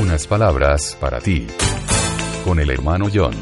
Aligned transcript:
Unas 0.00 0.26
palabras 0.26 0.94
para 1.00 1.20
ti. 1.20 1.46
Con 2.44 2.60
el 2.60 2.70
hermano 2.70 3.06
John. 3.12 3.32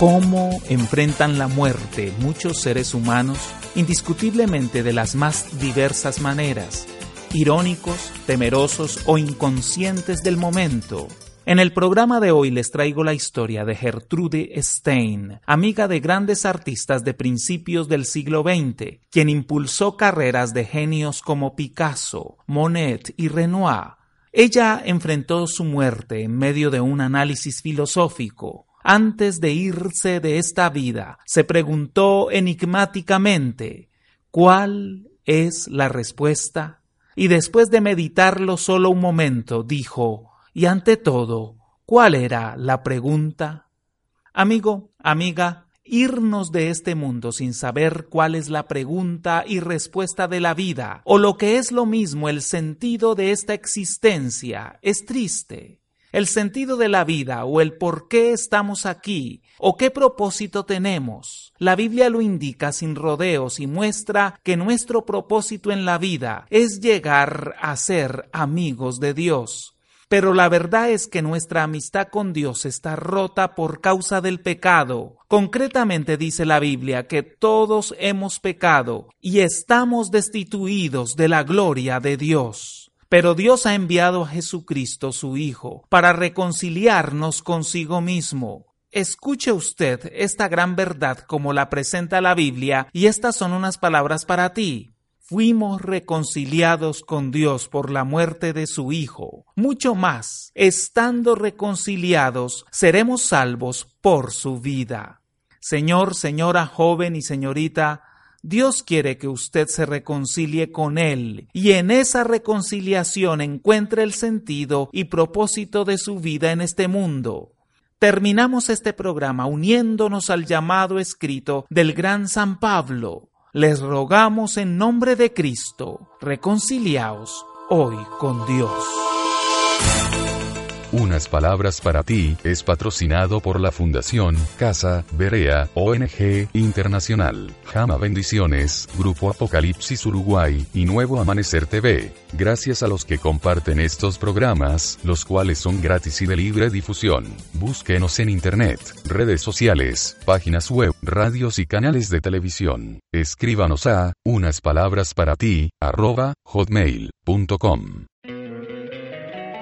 ¿Cómo 0.00 0.60
enfrentan 0.68 1.38
la 1.38 1.46
muerte 1.46 2.12
muchos 2.18 2.60
seres 2.60 2.92
humanos? 2.92 3.38
Indiscutiblemente 3.76 4.82
de 4.82 4.92
las 4.92 5.14
más 5.14 5.60
diversas 5.60 6.20
maneras, 6.20 6.88
irónicos, 7.32 8.10
temerosos 8.26 9.02
o 9.06 9.16
inconscientes 9.16 10.24
del 10.24 10.36
momento. 10.36 11.06
En 11.46 11.58
el 11.58 11.74
programa 11.74 12.20
de 12.20 12.30
hoy 12.30 12.50
les 12.50 12.70
traigo 12.70 13.04
la 13.04 13.12
historia 13.12 13.66
de 13.66 13.74
Gertrude 13.74 14.50
Stein, 14.62 15.40
amiga 15.44 15.88
de 15.88 16.00
grandes 16.00 16.46
artistas 16.46 17.04
de 17.04 17.12
principios 17.12 17.86
del 17.86 18.06
siglo 18.06 18.42
XX, 18.42 19.00
quien 19.10 19.28
impulsó 19.28 19.98
carreras 19.98 20.54
de 20.54 20.64
genios 20.64 21.20
como 21.20 21.54
Picasso, 21.54 22.38
Monet 22.46 23.12
y 23.18 23.28
Renoir. 23.28 23.96
Ella 24.32 24.80
enfrentó 24.86 25.46
su 25.46 25.64
muerte 25.64 26.22
en 26.22 26.34
medio 26.34 26.70
de 26.70 26.80
un 26.80 27.02
análisis 27.02 27.60
filosófico. 27.60 28.66
Antes 28.82 29.38
de 29.38 29.52
irse 29.52 30.20
de 30.20 30.38
esta 30.38 30.70
vida, 30.70 31.18
se 31.26 31.44
preguntó 31.44 32.30
enigmáticamente 32.30 33.90
¿Cuál 34.30 35.10
es 35.26 35.68
la 35.68 35.90
respuesta? 35.90 36.80
Y 37.14 37.28
después 37.28 37.68
de 37.68 37.82
meditarlo 37.82 38.56
solo 38.56 38.88
un 38.88 39.00
momento, 39.00 39.62
dijo 39.62 40.33
y 40.54 40.66
ante 40.66 40.96
todo, 40.96 41.56
¿cuál 41.84 42.14
era 42.14 42.56
la 42.56 42.84
pregunta? 42.84 43.68
Amigo, 44.32 44.92
amiga, 45.00 45.66
irnos 45.84 46.52
de 46.52 46.70
este 46.70 46.94
mundo 46.94 47.32
sin 47.32 47.54
saber 47.54 48.06
cuál 48.08 48.36
es 48.36 48.48
la 48.48 48.68
pregunta 48.68 49.44
y 49.46 49.58
respuesta 49.58 50.28
de 50.28 50.40
la 50.40 50.54
vida, 50.54 51.02
o 51.04 51.18
lo 51.18 51.36
que 51.36 51.58
es 51.58 51.72
lo 51.72 51.86
mismo 51.86 52.28
el 52.28 52.40
sentido 52.40 53.16
de 53.16 53.32
esta 53.32 53.52
existencia, 53.52 54.78
es 54.80 55.04
triste. 55.04 55.80
El 56.12 56.28
sentido 56.28 56.76
de 56.76 56.88
la 56.88 57.02
vida 57.02 57.44
o 57.44 57.60
el 57.60 57.76
por 57.76 58.06
qué 58.06 58.30
estamos 58.30 58.86
aquí 58.86 59.42
o 59.58 59.76
qué 59.76 59.90
propósito 59.90 60.64
tenemos. 60.64 61.52
La 61.58 61.74
Biblia 61.74 62.08
lo 62.08 62.20
indica 62.20 62.70
sin 62.70 62.94
rodeos 62.94 63.58
y 63.58 63.66
muestra 63.66 64.38
que 64.44 64.56
nuestro 64.56 65.04
propósito 65.04 65.72
en 65.72 65.84
la 65.84 65.98
vida 65.98 66.46
es 66.50 66.78
llegar 66.78 67.56
a 67.60 67.74
ser 67.74 68.28
amigos 68.32 69.00
de 69.00 69.12
Dios. 69.12 69.73
Pero 70.08 70.34
la 70.34 70.48
verdad 70.48 70.90
es 70.90 71.06
que 71.06 71.22
nuestra 71.22 71.62
amistad 71.62 72.08
con 72.08 72.32
Dios 72.32 72.64
está 72.64 72.96
rota 72.96 73.54
por 73.54 73.80
causa 73.80 74.20
del 74.20 74.40
pecado. 74.40 75.16
Concretamente 75.28 76.16
dice 76.16 76.44
la 76.44 76.60
Biblia 76.60 77.06
que 77.06 77.22
todos 77.22 77.94
hemos 77.98 78.40
pecado 78.40 79.08
y 79.20 79.40
estamos 79.40 80.10
destituidos 80.10 81.16
de 81.16 81.28
la 81.28 81.42
gloria 81.42 82.00
de 82.00 82.16
Dios. 82.16 82.92
Pero 83.08 83.34
Dios 83.34 83.66
ha 83.66 83.74
enviado 83.74 84.24
a 84.24 84.28
Jesucristo 84.28 85.12
su 85.12 85.36
Hijo 85.36 85.86
para 85.88 86.12
reconciliarnos 86.12 87.42
consigo 87.42 88.00
mismo. 88.00 88.66
Escuche 88.90 89.52
usted 89.52 90.10
esta 90.14 90.48
gran 90.48 90.76
verdad 90.76 91.18
como 91.18 91.52
la 91.52 91.68
presenta 91.68 92.20
la 92.20 92.34
Biblia 92.34 92.86
y 92.92 93.06
estas 93.06 93.36
son 93.36 93.52
unas 93.52 93.78
palabras 93.78 94.24
para 94.24 94.52
ti 94.52 94.93
fuimos 95.26 95.80
reconciliados 95.80 97.02
con 97.02 97.30
Dios 97.30 97.68
por 97.68 97.90
la 97.90 98.04
muerte 98.04 98.52
de 98.52 98.66
su 98.66 98.92
Hijo. 98.92 99.46
Mucho 99.56 99.94
más, 99.94 100.52
estando 100.54 101.34
reconciliados, 101.34 102.66
seremos 102.70 103.22
salvos 103.22 103.86
por 104.02 104.32
su 104.32 104.60
vida. 104.60 105.22
Señor, 105.60 106.14
señora 106.14 106.66
joven 106.66 107.16
y 107.16 107.22
señorita, 107.22 108.02
Dios 108.42 108.82
quiere 108.82 109.16
que 109.16 109.28
usted 109.28 109.66
se 109.68 109.86
reconcilie 109.86 110.70
con 110.70 110.98
Él 110.98 111.48
y 111.54 111.72
en 111.72 111.90
esa 111.90 112.22
reconciliación 112.24 113.40
encuentre 113.40 114.02
el 114.02 114.12
sentido 114.12 114.90
y 114.92 115.04
propósito 115.04 115.86
de 115.86 115.96
su 115.96 116.20
vida 116.20 116.52
en 116.52 116.60
este 116.60 116.86
mundo. 116.86 117.54
Terminamos 117.98 118.68
este 118.68 118.92
programa 118.92 119.46
uniéndonos 119.46 120.28
al 120.28 120.44
llamado 120.44 120.98
escrito 120.98 121.64
del 121.70 121.94
gran 121.94 122.28
San 122.28 122.60
Pablo 122.60 123.30
les 123.54 123.78
rogamos 123.78 124.56
en 124.56 124.76
nombre 124.78 125.14
de 125.14 125.32
Cristo, 125.32 126.00
reconciliaos 126.20 127.46
hoy 127.70 127.96
con 128.18 128.44
Dios. 128.48 128.72
Unas 131.14 131.28
palabras 131.28 131.80
para 131.80 132.02
ti 132.02 132.36
es 132.42 132.64
patrocinado 132.64 133.38
por 133.38 133.60
la 133.60 133.70
Fundación 133.70 134.36
Casa 134.58 135.04
Berea 135.12 135.68
ONG 135.74 136.48
Internacional. 136.54 137.54
Jama 137.66 137.98
Bendiciones, 137.98 138.88
Grupo 138.98 139.30
Apocalipsis 139.30 140.06
Uruguay 140.06 140.66
y 140.74 140.86
Nuevo 140.86 141.20
Amanecer 141.20 141.68
TV. 141.68 142.12
Gracias 142.32 142.82
a 142.82 142.88
los 142.88 143.04
que 143.04 143.18
comparten 143.18 143.78
estos 143.78 144.18
programas, 144.18 144.98
los 145.04 145.24
cuales 145.24 145.58
son 145.58 145.80
gratis 145.80 146.20
y 146.20 146.26
de 146.26 146.34
libre 146.34 146.68
difusión. 146.68 147.32
Búsquenos 147.52 148.18
en 148.18 148.28
Internet, 148.28 148.80
redes 149.04 149.40
sociales, 149.40 150.16
páginas 150.24 150.68
web, 150.68 150.94
radios 151.00 151.60
y 151.60 151.66
canales 151.66 152.10
de 152.10 152.22
televisión. 152.22 152.98
Escríbanos 153.12 153.86
a 153.86 154.14
unas 154.24 154.60
palabras 154.60 155.14
para 155.14 155.36
ti, 155.36 155.70
arroba 155.80 156.34
hotmail.com. 156.44 158.06